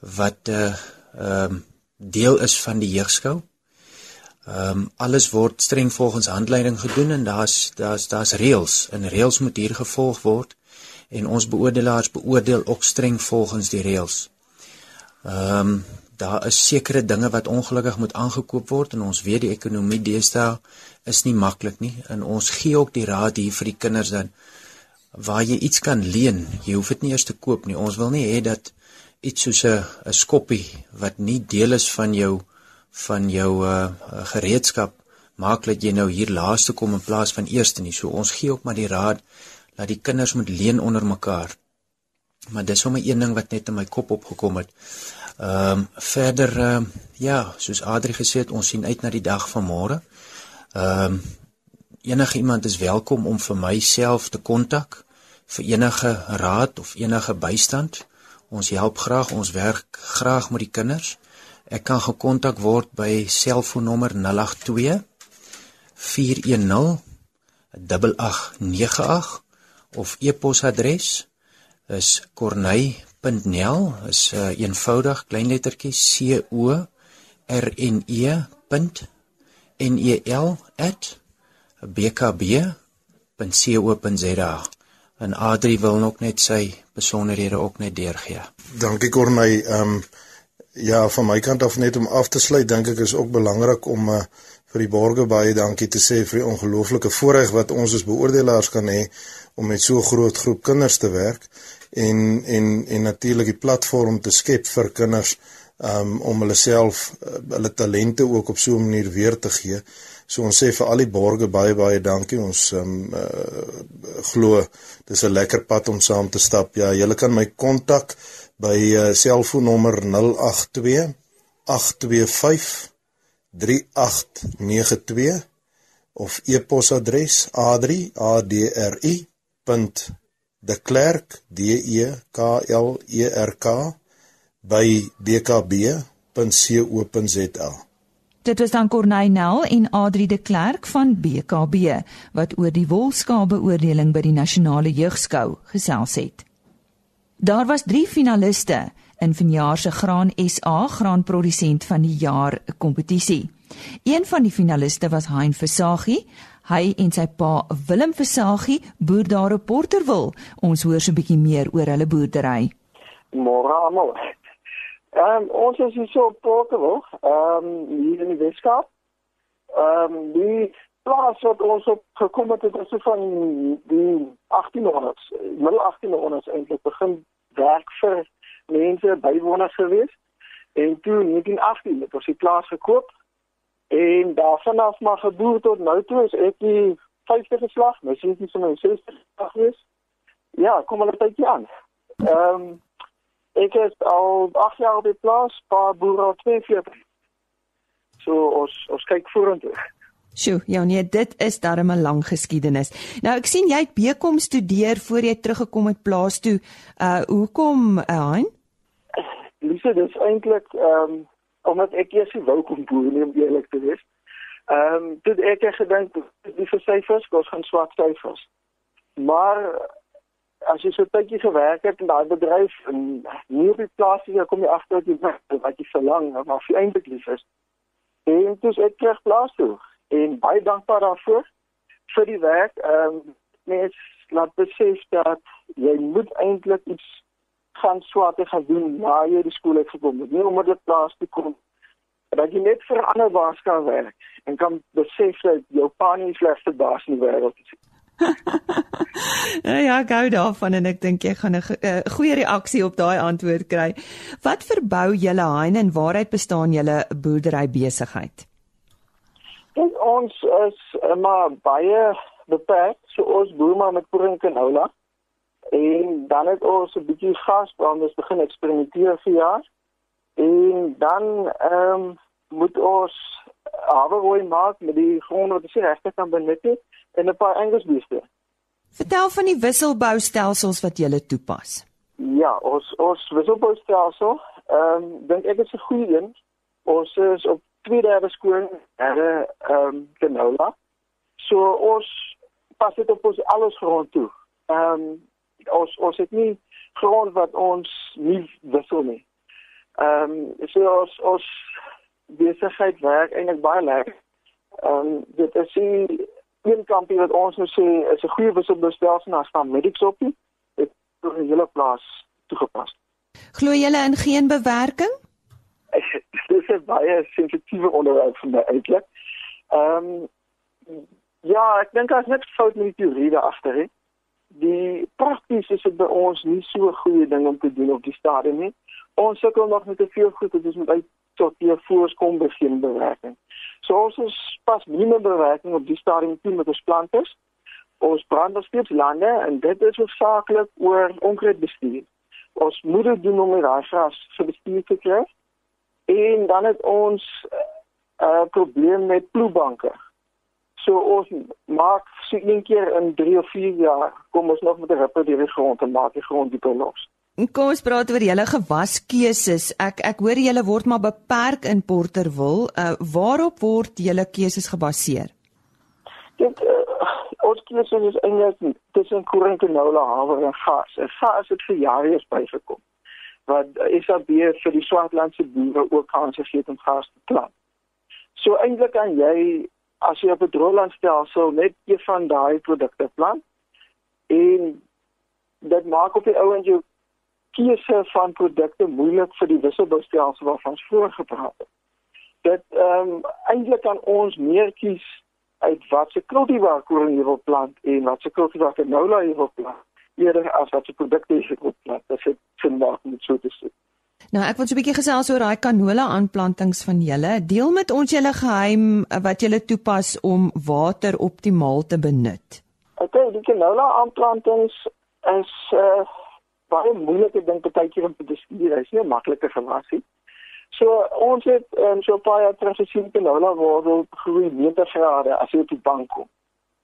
wat 0.00 0.38
'n 0.48 0.50
uh, 0.50 0.74
ehm 1.16 1.52
um, 1.52 1.64
deel 1.96 2.38
is 2.38 2.60
van 2.60 2.78
die 2.78 2.90
jeugskou. 2.90 3.42
Ehm 4.46 4.78
um, 4.78 4.90
alles 4.96 5.30
word 5.30 5.62
streng 5.62 5.92
volgens 5.92 6.26
handleiding 6.26 6.80
gedoen 6.80 7.10
en 7.10 7.24
daar's 7.24 7.72
daar's 7.74 8.08
daar's 8.08 8.32
reëls 8.32 8.88
en 8.90 9.08
reëls 9.08 9.38
moet 9.38 9.56
hier 9.56 9.74
gevolg 9.74 10.20
word 10.22 10.54
en 11.08 11.26
ons 11.26 11.48
beoordelaars 11.48 12.10
beoordeel 12.10 12.62
ook 12.66 12.84
streng 12.84 13.22
volgens 13.22 13.68
die 13.68 13.82
reëls. 13.82 14.30
Ehm 15.22 15.58
um, 15.58 15.84
daar 16.16 16.46
is 16.46 16.66
sekere 16.66 17.04
dinge 17.04 17.30
wat 17.30 17.46
ongelukkig 17.46 17.98
moet 17.98 18.12
aangekoop 18.12 18.68
word 18.68 18.92
en 18.92 19.02
ons 19.02 19.22
weet 19.22 19.40
die 19.40 19.50
ekonomie 19.50 20.00
deesdae 20.02 20.58
is 21.04 21.24
nie 21.24 21.34
maklik 21.34 21.80
nie 21.80 21.94
en 22.08 22.22
ons 22.22 22.50
gee 22.50 22.78
ook 22.78 22.94
die 22.94 23.04
raad 23.04 23.36
hier 23.36 23.52
vir 23.52 23.70
die 23.72 23.76
kinders 23.78 24.14
dan 24.14 24.30
waar 25.10 25.42
jy 25.42 25.58
iets 25.58 25.80
kan 25.80 26.02
leen, 26.04 26.46
jy 26.64 26.74
hoef 26.78 26.88
dit 26.94 27.02
nie 27.02 27.10
eers 27.10 27.24
te 27.24 27.32
koop 27.32 27.66
nie. 27.66 27.76
Ons 27.76 27.96
wil 27.96 28.10
nie 28.10 28.26
hê 28.30 28.40
dat 28.40 28.72
iets 29.20 29.42
soos 29.42 29.64
'n 29.64 30.12
skoppie 30.12 30.66
wat 30.92 31.18
nie 31.18 31.40
deel 31.40 31.72
is 31.72 31.90
van 31.90 32.14
jou 32.14 32.40
van 33.04 33.28
jou 33.30 33.50
uh 33.66 33.88
gereedskap 34.32 34.94
maak 35.36 35.66
dat 35.68 35.82
jy 35.84 35.92
nou 35.92 36.08
hier 36.10 36.30
laaste 36.32 36.72
kom 36.72 36.94
in 36.96 37.04
plaas 37.04 37.32
van 37.36 37.44
eerste 37.44 37.82
nie. 37.82 37.92
So 37.92 38.08
ons 38.08 38.32
gee 38.38 38.52
ook 38.52 38.64
maar 38.64 38.78
die 38.78 38.88
raad 38.88 39.20
dat 39.76 39.88
die 39.88 40.00
kinders 40.00 40.32
moet 40.32 40.48
leen 40.48 40.80
onder 40.80 41.04
mekaar. 41.06 41.56
Maar 42.48 42.64
dis 42.64 42.80
sommer 42.80 43.02
een 43.04 43.18
ding 43.18 43.34
wat 43.34 43.50
net 43.50 43.68
in 43.68 43.74
my 43.74 43.84
kop 43.84 44.10
opgekom 44.10 44.62
het. 44.62 44.70
Ehm 45.36 45.70
um, 45.70 45.88
verder 45.94 46.58
ehm 46.58 46.82
uh, 46.82 47.02
ja, 47.12 47.54
soos 47.56 47.82
Adri 47.82 48.12
gesê 48.12 48.44
het, 48.44 48.50
ons 48.50 48.68
sien 48.68 48.84
uit 48.84 49.02
na 49.02 49.10
die 49.10 49.24
dag 49.24 49.48
van 49.48 49.64
môre. 49.64 50.00
Ehm 50.72 51.12
um, 51.12 51.22
enige 52.00 52.38
iemand 52.38 52.64
is 52.64 52.78
welkom 52.78 53.26
om 53.26 53.38
vir 53.40 53.56
myself 53.56 54.28
te 54.28 54.38
kontak 54.38 55.04
vir 55.46 55.64
enige 55.64 56.24
raad 56.28 56.78
of 56.78 56.94
enige 56.94 57.34
bystand. 57.34 58.06
Ons 58.48 58.70
help 58.70 58.98
graag, 58.98 59.30
ons 59.30 59.50
werk 59.50 59.86
graag 59.90 60.50
met 60.50 60.60
die 60.60 60.70
kinders. 60.70 61.16
Ek 61.66 61.82
kan 61.82 62.00
gekontak 62.00 62.58
word 62.62 62.92
by 62.94 63.26
selfoonnommer 63.26 64.14
082 64.14 65.02
410 65.94 67.02
8898 67.76 69.42
of 69.96 70.16
e-posadres 70.20 71.26
is 71.88 72.22
corney.nel 72.34 73.94
is 74.08 74.32
uh, 74.34 74.50
eenvoudig 74.58 75.24
klein 75.28 75.48
lettertjie 75.50 75.92
c 75.92 76.42
o 76.50 76.86
r 77.46 77.66
n 77.76 78.02
e 78.06 78.32
n 79.78 79.94
e 79.98 80.14
l 80.24 80.56
@bkb.co.za 81.96 82.62
en 85.18 85.34
Adri 85.34 85.78
wil 85.80 85.96
nog 85.96 86.18
net 86.20 86.40
sy 86.40 86.74
besonderhede 86.92 87.56
ook 87.56 87.78
net 87.78 87.96
deurgee. 87.96 88.40
Dankie 88.78 89.08
Corney. 89.08 89.62
Ehm 89.64 89.80
um, 89.80 90.04
ja, 90.76 91.08
van 91.08 91.26
my 91.26 91.40
kant 91.40 91.62
af 91.62 91.76
net 91.76 91.96
om 91.96 92.06
af 92.06 92.28
te 92.28 92.40
sluit, 92.40 92.68
dink 92.68 92.88
ek 92.88 93.00
is 93.06 93.14
ook 93.14 93.30
belangrik 93.32 93.86
om 93.86 94.08
uh, 94.08 94.22
vir 94.72 94.84
die 94.84 94.92
borge 94.92 95.26
baie 95.30 95.54
dankie 95.56 95.88
te 95.88 96.00
sê 96.02 96.22
vir 96.28 96.42
die 96.42 96.46
ongelooflike 96.46 97.10
voorreg 97.18 97.52
wat 97.54 97.72
ons 97.72 97.94
as 97.96 98.04
beoordelaars 98.04 98.68
kan 98.74 98.88
hê 98.92 99.06
om 99.56 99.66
met 99.72 99.80
so 99.80 99.98
'n 99.98 100.08
groot 100.10 100.36
groep 100.36 100.62
kinders 100.62 100.98
te 100.98 101.08
werk 101.08 101.48
en 101.92 102.44
en 102.44 102.86
en 102.86 103.02
natuurlik 103.02 103.46
die 103.52 103.62
platform 103.64 104.20
te 104.20 104.30
skep 104.30 104.66
vir 104.66 104.90
kinders 104.90 105.36
um, 105.78 106.20
om 106.20 106.40
hulle 106.44 106.54
self 106.54 107.12
uh, 107.22 107.38
hulle 107.54 107.72
talente 107.74 108.24
ook 108.24 108.48
op 108.48 108.58
so 108.58 108.76
'n 108.76 108.84
manier 108.88 109.10
weer 109.10 109.38
te 109.38 109.50
gee. 109.50 109.80
So 110.26 110.42
ons 110.42 110.62
sê 110.62 110.72
vir 110.72 110.86
al 110.86 110.96
die 110.96 111.12
borge 111.18 111.46
baie 111.48 111.74
baie 111.74 112.00
dankie. 112.00 112.38
Ons 112.40 112.72
um, 112.72 113.14
uh, 113.14 114.22
glo 114.32 114.66
dis 115.06 115.22
'n 115.24 115.32
lekker 115.32 115.64
pad 115.64 115.88
om 115.88 116.00
saam 116.00 116.28
te 116.28 116.38
stap. 116.38 116.74
Ja, 116.76 116.92
julle 116.92 117.14
kan 117.14 117.34
my 117.34 117.46
kontak 117.56 118.16
by 118.56 118.76
uh, 118.76 119.12
selfoonnommer 119.12 120.00
082 120.04 121.14
825 121.64 122.92
3892 123.50 125.44
of 126.12 126.40
e-posadres 126.44 127.48
adri@adri 127.52 129.26
.deklerk 130.66 131.42
d 131.48 131.60
e 132.00 132.06
k 132.32 132.38
l 132.68 132.98
e 133.06 133.24
r 133.28 133.52
k 133.58 133.66
by 134.60 135.10
bkb.co.za. 135.18 136.06
Dit 138.42 138.58
was 138.58 138.70
dan 138.70 138.88
Corneynel 138.88 139.64
en 139.64 139.90
Adri 139.90 140.26
de 140.26 140.38
Klerk 140.38 140.86
van 140.86 141.20
BKB 141.20 141.74
wat 142.32 142.58
oor 142.58 142.70
die 142.70 142.86
wolskaapbeoordeling 142.86 144.12
by 144.14 144.20
die 144.22 144.32
nasionale 144.32 144.92
jeugskou 144.92 145.56
gesels 145.72 146.14
het. 146.14 146.44
Daar 147.38 147.66
was 147.66 147.82
3 147.82 148.06
finaliste 148.06 148.92
in 149.18 149.34
vanjaar 149.34 149.76
se 149.76 149.90
Graan 149.90 150.30
SA 150.34 150.86
graanprodusent 150.86 151.84
van 151.84 152.00
die 152.02 152.16
jaar 152.18 152.58
kompetisie. 152.78 153.50
Een 154.04 154.24
van 154.24 154.42
die 154.42 154.50
finaliste 154.50 155.08
was 155.08 155.26
Hein 155.26 155.52
Versagie. 155.52 156.26
Hy 156.68 156.94
en 156.96 157.12
sy 157.12 157.26
pa 157.36 157.66
Willem 157.86 158.14
Versagie 158.14 158.80
boer 158.98 159.28
daar 159.28 159.52
op 159.52 159.66
Porterville. 159.66 160.32
Ons 160.60 160.82
hoor 160.82 161.00
so 161.00 161.10
'n 161.10 161.14
bietjie 161.14 161.38
meer 161.38 161.68
oor 161.72 161.86
hulle 161.86 162.06
boerdery. 162.06 162.72
Môre 163.30 163.72
almal. 163.72 164.16
Ehm 165.10 165.42
um, 165.42 165.48
ons 165.50 165.78
is 165.78 165.94
hier 165.94 166.08
so 166.08 166.20
op 166.26 166.40
Porterville, 166.40 167.02
ehm 167.20 167.64
um, 167.64 168.02
hier 168.02 168.20
in 168.20 168.28
die 168.28 168.44
Weskaap. 168.44 168.88
Ehm 169.76 170.14
um, 170.14 170.32
die 170.32 170.74
plaas 171.06 171.40
wat 171.46 171.62
ons 171.62 171.84
op 171.94 172.02
gekom 172.20 172.50
het, 172.50 172.62
het 172.62 172.88
so 172.90 172.98
van 172.98 173.20
die 173.90 174.14
1800s, 174.58 175.30
middel 175.40 175.82
1800s 175.86 176.50
eintlik 176.52 176.82
begin 176.82 177.18
werk 177.58 177.92
vir 178.00 178.24
mense 178.66 179.18
bywoners 179.22 179.74
gewees. 179.74 180.12
En 180.72 180.98
toe 181.00 181.20
in 181.20 181.30
1918 181.30 182.00
het 182.00 182.14
ons 182.14 182.26
die 182.26 182.40
plaas 182.42 182.66
gekoop 182.68 183.14
En 183.86 184.34
daarvan 184.34 184.78
af 184.78 185.00
maar 185.00 185.18
geboer 185.18 185.60
tot 185.60 185.78
nou 185.78 186.04
toe 186.04 186.24
is 186.24 186.32
ek 186.32 186.54
die 186.58 186.98
vyfde 187.24 187.58
geslag, 187.58 188.02
my 188.02 188.14
seuntjie 188.14 188.46
is 188.46 188.52
my 188.52 188.74
sesde 188.74 189.12
geslag 189.12 189.52
gewees. 189.52 189.84
Ja, 190.50 190.82
kom 190.86 191.00
al 191.00 191.08
'n 191.08 191.16
tydjie 191.16 191.46
aan. 191.46 191.68
Ehm 192.16 192.54
um, 192.54 192.82
ek 193.52 193.74
is 193.74 193.94
al 193.98 194.48
8 194.52 194.76
jaar 194.76 194.96
op 194.96 195.04
die 195.04 195.14
plaas, 195.14 195.62
paar 195.66 195.96
boere 195.96 196.22
al 196.22 196.34
42. 196.34 196.94
So 198.18 198.48
ons 198.48 198.86
ons 198.90 199.04
kyk 199.04 199.30
vorentoe. 199.30 199.74
Sjoe, 200.36 200.60
ja 200.66 200.84
nee, 200.84 201.02
dit 201.08 201.34
is 201.40 201.60
darem 201.60 201.90
'n 201.90 202.02
lang 202.02 202.26
geskiedenis. 202.26 202.90
Nou 203.24 203.36
ek 203.36 203.46
sien 203.46 203.68
jy 203.68 203.78
het 203.84 203.94
bekom 203.94 204.38
studeer 204.38 204.96
voor 205.06 205.24
jy 205.24 205.34
teruggekom 205.34 205.86
het 205.86 206.02
plaas 206.02 206.40
toe. 206.40 206.60
Uh 207.00 207.22
hoekom, 207.26 207.98
uh, 207.98 208.32
Hein? 208.32 208.48
Lise, 209.58 209.94
dis 209.94 210.16
eintlik 210.16 210.68
ehm 210.72 211.10
um, 211.10 211.28
omdat 211.62 211.92
ek 211.92 212.12
eers 212.12 212.32
nie 212.34 212.42
wou 212.42 212.62
kom 212.62 212.84
boer 212.84 213.12
nie 213.12 213.24
om 213.24 213.32
eerlik 213.34 213.68
te 213.70 213.80
wees. 213.80 214.02
Ehm 214.66 214.94
um, 214.94 215.18
dit 215.22 215.40
ek 215.40 215.60
het 215.60 215.74
gedink 215.74 216.12
die 216.56 216.68
versyfers 216.68 217.28
kos 217.28 217.48
gaan 217.48 217.62
swak 217.62 217.92
syfers. 217.92 218.48
Maar 219.14 219.88
as 220.58 220.82
jy 220.82 220.90
so 220.90 221.02
'n 221.02 221.10
tydjie 221.16 221.40
gewerk 221.40 221.82
het 221.82 222.00
in 222.00 222.06
daai 222.06 222.26
bedryf 222.26 222.74
en 222.86 223.24
nie 223.48 223.70
op 223.70 223.76
die 223.76 223.90
plaas 223.94 224.24
jy 224.24 224.44
kom 224.44 224.60
jy 224.60 224.68
agter 224.68 225.00
dat 225.00 225.06
jy 225.06 225.58
wat 225.60 225.78
jy 225.78 225.86
verlang 225.96 226.44
maar 226.44 226.64
vir 226.68 226.76
eintlik 226.76 227.06
lief 227.06 227.26
is. 227.26 227.44
En 228.24 228.56
dis 228.60 228.78
ek 228.78 228.96
terug 228.96 229.22
plaas 229.22 229.52
toe 229.54 229.78
en 230.08 230.38
baie 230.38 230.62
dankbaar 230.62 231.00
daarvoor 231.00 231.44
vir 232.14 232.26
die 232.26 232.38
werk. 232.38 232.76
Ehm 232.76 233.14
um, 233.14 233.34
mens 233.66 233.96
laat 234.28 234.54
besef 234.54 235.02
dat 235.08 235.40
jy 235.74 235.94
moet 236.00 236.32
eintlik 236.42 236.84
iets 236.84 237.24
gaan 237.72 238.00
swarte 238.00 238.46
gaan 238.46 238.64
doen 238.66 238.96
na 239.00 239.24
jy 239.24 239.42
die 239.42 239.54
skool 239.58 239.80
het 239.80 239.90
gekom. 239.90 240.22
Nie 240.30 240.44
omdat 240.44 240.66
dit 240.66 240.84
plaas 240.84 241.14
toe 241.18 241.28
kom. 241.28 241.56
Dat 242.28 242.52
jy 242.52 242.62
net 242.62 242.82
vir 242.88 243.02
ander 243.12 243.30
baas 243.30 243.60
kan 243.62 243.84
werk 243.84 244.14
en 244.44 244.56
kan 244.56 244.80
besef 244.98 245.40
dat 245.42 245.62
jou 245.68 245.90
pa 245.96 246.14
nie 246.16 246.32
die 246.32 246.38
slegste 246.40 246.72
baas 246.72 247.06
in 247.06 247.18
die 247.18 247.26
wêreld 247.26 247.58
is. 247.62 247.76
ja, 249.88 250.02
gou 250.08 250.28
daarvan 250.32 250.78
en 250.78 250.88
ek 250.88 251.00
dink 251.04 251.24
jy 251.24 251.34
gaan 251.36 251.56
'n 251.58 251.62
uh, 251.62 252.00
goeie 252.16 252.34
reaksie 252.40 252.84
op 252.84 252.96
daai 252.96 253.18
antwoord 253.20 253.66
kry. 253.68 253.90
Wat 254.42 254.64
verbou 254.64 255.14
julle 255.14 255.48
Hein 255.60 255.76
en 255.76 255.92
waaruit 255.92 256.30
bestaan 256.30 256.72
julle 256.72 257.04
boerdery 257.22 257.68
besigheid? 257.68 258.46
Ons 259.76 260.42
is 260.66 260.78
uh, 261.02 261.14
maar 261.14 261.50
baie 261.62 262.18
beperk, 262.46 262.96
so 263.12 263.22
ons 263.22 263.52
boer 263.56 263.76
maar 263.76 263.92
met 263.92 264.06
koring 264.10 264.40
en 264.42 264.56
houla. 264.56 264.90
En 265.76 266.24
dan 266.28 266.46
het 266.46 266.62
ons 266.64 266.94
'n 266.94 267.04
bietjie 267.04 267.34
gasbranders 267.34 268.14
begin 268.14 268.40
eksperimenteer 268.40 269.18
vir 269.24 269.32
jaar. 269.32 269.64
En 270.34 270.94
dan 270.98 271.52
ehm 271.58 271.92
um, 271.92 272.18
moet 272.48 272.78
ons 272.78 273.14
havergooi 273.86 274.42
maak 274.42 274.76
met 274.78 274.94
die 274.94 275.20
grond 275.20 275.52
wat 275.52 275.62
ons 275.62 275.74
regte 275.74 276.12
kan 276.14 276.30
benut 276.30 276.64
en 277.12 277.28
'n 277.28 277.36
paar 277.36 277.56
engelsbeeste. 277.56 278.22
Vertel 278.90 279.28
van 279.30 279.44
die 279.44 279.58
wisselboustelsels 279.60 280.80
wat 280.80 280.98
jy 280.98 281.20
toepas. 281.20 281.84
Ja, 282.16 282.56
ons 282.56 282.94
ons 282.94 283.28
wisselboustelsel, 283.28 284.40
ehm 284.66 285.02
um, 285.02 285.26
dink 285.26 285.44
ek 285.44 285.58
is 285.58 285.72
'n 285.72 285.86
goeie 285.88 286.16
een. 286.16 286.36
Ons 286.82 287.16
is 287.16 287.46
op 287.46 287.60
twee 287.86 288.02
derde 288.02 288.28
skoon 288.28 288.68
en 288.96 289.16
ehm 289.18 289.94
um, 289.94 290.10
canola. 290.18 290.74
So 291.36 291.72
ons 291.72 292.08
pas 292.76 292.94
dit 292.94 293.10
op 293.10 293.24
ons 293.24 293.44
alles 293.44 293.76
grond 293.78 294.12
toe. 294.12 294.30
Ehm 294.66 294.92
um, 294.92 295.28
ons 295.70 295.96
ons 295.96 296.16
het 296.16 296.30
nie 296.30 296.52
grond 296.92 297.32
wat 297.32 297.54
ons 297.54 297.90
nie 298.14 298.42
wissel 298.60 299.02
nie. 299.02 299.22
Ehm 299.94 300.30
um, 300.30 300.68
so 300.72 301.00
ons 301.00 301.18
ons 301.32 301.46
besigheid 302.40 303.00
werk 303.00 303.32
eintlik 303.32 303.60
baie 303.60 303.84
lekker. 303.84 304.16
Ehm 304.82 305.12
um, 305.12 305.24
dit 305.40 305.54
is 305.54 305.72
die 305.72 306.26
een 306.66 306.84
kampie 306.84 307.18
wat 307.22 307.32
ons 307.32 307.56
nou 307.56 307.68
sê 307.68 307.86
is 308.12 308.22
'n 308.22 308.34
goeie 308.36 308.52
wisselboustelsel 308.52 309.30
na 309.32 309.42
staan 309.42 309.70
medics 309.70 310.02
op 310.02 310.16
nie. 310.18 310.34
Dit 310.74 310.90
is 310.90 311.30
'n 311.30 311.48
hele 311.48 311.66
plaas 311.72 312.26
toegepas. 312.46 312.96
Glo 313.52 313.72
julle 313.72 314.04
in 314.04 314.16
geen 314.16 314.46
bewerking? 314.48 315.14
Dit 316.48 316.62
is 316.62 316.68
'n 316.68 316.84
baie 316.84 317.24
sensitiewe 317.34 317.90
onderwerp 317.90 318.36
vir 318.36 318.50
my 318.50 318.62
eintlik. 318.66 319.04
Ehm 319.68 320.28
um, 320.88 321.06
ja, 321.40 321.80
ek 321.80 321.92
dink 321.92 322.08
daar's 322.08 322.26
niks 322.26 322.54
fout 322.54 322.74
met 322.74 322.84
die 322.84 322.94
teorie 322.94 323.30
daar 323.30 323.48
agter 323.50 323.74
nie. 323.74 323.90
Die 324.48 325.10
prakties 325.16 325.68
is 325.68 325.82
dit 325.82 325.96
by 325.96 326.04
ons 326.04 326.42
nie 326.42 326.62
so 326.62 326.88
'n 326.88 327.00
goeie 327.02 327.26
ding 327.28 327.46
om 327.46 327.58
te 327.58 327.72
doen 327.72 327.92
op 327.92 328.02
die 328.02 328.14
stadium 328.14 328.58
nie. 328.58 328.74
Ons 329.14 329.40
sukkel 329.40 329.66
nog 329.66 329.84
met 329.84 329.96
te 329.96 330.08
veel 330.08 330.30
goed, 330.30 330.52
dit 330.52 330.64
is 330.64 330.74
met 330.74 330.88
uit 330.88 331.04
tot 331.34 331.54
hier 331.58 331.78
voorskom 331.82 332.38
begin 332.38 332.80
bewerking. 332.80 333.36
So 333.80 334.04
ons 334.04 334.16
is 334.16 334.60
pas 334.64 334.84
minimum 334.84 335.22
bewerking 335.22 335.74
op 335.74 335.86
die 335.86 335.96
stadium 335.96 336.38
toe 336.42 336.54
met 336.54 336.66
ons 336.66 336.80
planters. 336.80 337.36
Ons 337.98 338.24
brand 338.28 338.54
nog 338.54 338.64
steeds 338.64 338.90
lande 338.90 339.26
en 339.46 339.60
dit 339.60 339.82
is 339.82 339.96
hoofsaaklik 339.96 340.68
oor 340.74 341.14
onkruidbestuur. 341.18 342.02
Ons 342.52 342.82
moet 342.82 343.04
dit 343.04 343.22
doen 343.22 343.40
om 343.40 343.52
die 343.54 343.62
gras 343.62 344.20
vir 344.36 344.46
bestuur 344.46 344.82
te 344.84 344.96
kry. 344.96 345.22
En 346.06 346.46
dan 346.46 346.64
het 346.64 346.82
ons 346.82 347.22
'n 347.42 347.54
uh, 347.54 348.28
uh, 348.28 348.48
probleem 348.50 349.06
met 349.06 349.30
ploebanke. 349.30 349.92
So 350.74 350.98
ons 350.98 351.28
maak 351.64 352.06
so 352.28 352.36
een 352.36 352.62
keer 352.62 352.92
in 353.00 353.14
3 353.14 353.38
of 353.38 353.50
4 353.50 353.74
jaar 353.74 354.12
kom 354.30 354.50
ons 354.50 354.60
nog 354.60 354.78
met 354.78 354.90
'n 354.90 354.98
ripper 355.02 355.24
deur 355.24 355.38
die 355.38 355.54
grond 355.56 355.82
en 355.82 355.90
maak 355.90 356.12
die 356.12 356.22
grond 356.22 356.50
dieper 356.50 356.74
los. 356.74 357.10
Kom 357.52 357.68
ons 357.68 357.82
praat 357.82 358.10
oor 358.10 358.24
julle 358.24 358.46
gewaskeuses. 358.48 359.74
Ek 359.76 359.98
ek 360.10 360.22
hoor 360.24 360.38
julle 360.40 360.62
word 360.64 360.86
maar 360.86 361.00
beperk 361.00 361.66
in 361.68 361.82
Porterville. 361.84 362.70
Uh, 362.72 362.94
waarop 363.12 363.60
word 363.60 363.98
julle 363.98 364.24
keuses 364.24 364.68
gebaseer? 364.72 365.28
Dit 366.40 366.62
uh, 366.62 366.76
ons 367.48 367.60
keuses 367.68 368.08
is 368.14 368.16
eintlik 368.22 368.78
tussen 368.92 369.24
korenkanola, 369.24 370.04
haver 370.14 370.46
en 370.48 370.54
gas. 370.64 370.96
En 370.96 371.08
gas 371.08 371.48
het 371.48 371.62
vir 371.68 371.76
jare 371.76 372.12
eens 372.12 372.26
bygekom. 372.28 372.80
Wat 373.46 373.66
SAB 374.02 374.30
vir 374.62 374.72
die 374.74 374.82
Swartlandse 374.82 375.44
boere 375.54 375.86
ook 375.90 376.08
kans 376.10 376.36
gegee 376.36 376.60
het 376.60 376.68
om 376.68 376.78
gas 376.78 377.06
te 377.12 377.20
plant. 377.30 377.54
So 378.34 378.58
eintlik 378.62 378.92
kan 378.92 379.14
jy 379.18 379.66
as 379.98 380.20
jy 380.20 380.30
op 380.30 380.42
'n 380.42 380.50
drooglandstelsel 380.50 381.50
net 381.50 381.74
een 381.84 381.98
van 381.98 382.26
daai 382.26 382.58
produkte 382.58 383.10
plant 383.14 383.42
en 384.26 384.82
dit 385.58 385.86
maak 385.86 386.16
op 386.16 386.24
die 386.24 386.38
ouens 386.38 386.66
jou 386.66 386.82
keuse 387.50 388.04
van 388.04 388.32
produkte 388.32 388.86
moeilik 388.86 389.34
vir 389.34 389.48
die 389.48 389.60
wisselboustelsel 389.60 390.46
waarvan 390.46 390.72
ons 390.72 390.86
vroeër 390.86 391.12
gepraat 391.12 391.54
het. 391.56 391.68
Dit 392.40 392.62
ehm 392.68 393.08
um, 393.08 393.20
eintlik 393.52 393.80
kan 393.80 394.00
ons 394.00 394.36
meer 394.36 394.72
kies 394.72 395.06
uit 395.58 395.88
wat 395.88 396.10
se 396.10 396.20
kultivar 396.20 396.82
koring 396.82 397.16
jy 397.16 397.24
wil 397.24 397.40
plant 397.44 397.78
en 397.82 398.02
wat 398.04 398.20
se 398.20 398.30
kultivar 398.30 398.74
canola 398.74 399.22
jy 399.22 399.34
wil 399.34 399.50
plant 399.54 399.85
eerder 400.16 400.50
as 400.60 400.70
wat 400.74 400.86
se 400.86 400.92
produkte 400.92 401.34
jy 401.34 401.56
wil 401.60 401.74
plant. 401.82 402.02
Dit 402.08 402.26
is 402.26 402.38
sin 402.62 402.78
maak 402.78 403.00
met 403.02 403.20
so 403.28 403.38
te 403.38 403.52
sê. 403.58 403.70
Nou 404.34 404.42
ek 404.42 404.58
wil 404.58 404.66
so 404.66 404.74
'n 404.74 404.80
bietjie 404.80 404.98
gesels 404.98 405.30
oor 405.30 405.42
daai 405.44 405.60
canola 405.66 406.04
aanplantings 406.16 406.84
van 406.88 407.00
julle. 407.08 407.32
Deel 407.52 407.70
met 407.72 407.90
ons 407.90 408.10
julle 408.10 408.32
geheim 408.32 409.04
eh, 409.04 409.20
wat 409.22 409.40
julle 409.40 409.60
toepas 409.64 410.20
om 410.20 410.50
water 410.72 411.18
optimaal 411.28 411.86
te 411.86 411.98
benut. 411.98 412.62
Okay, 412.96 413.30
die 413.32 413.44
canola 413.50 413.86
aanplantings 414.02 414.74
is 415.38 415.52
uh, 415.72 416.02
baie 416.72 416.92
moeilike 416.92 417.44
ding 417.44 417.60
partykeer 417.60 418.04
om 418.04 418.14
te 418.16 418.24
bestuur. 418.24 418.68
Dit 418.74 418.84
is 418.84 418.90
nie 418.90 419.02
'n 419.02 419.08
maklike 419.08 419.48
gewasie. 419.48 420.02
So 420.70 421.06
ons 421.30 421.44
het 421.44 421.66
um, 421.78 422.02
so 422.02 422.18
baie 422.18 422.54
terug 422.56 422.76
gesien 422.76 423.10
canola 423.10 423.50
op 423.52 424.06
groei 424.10 424.50
90 424.50 424.90
grade 424.90 425.36
as 425.36 425.50
jy 425.50 425.60
op 425.60 425.68
die 425.68 425.82
bank 425.82 426.08
kom. 426.08 426.28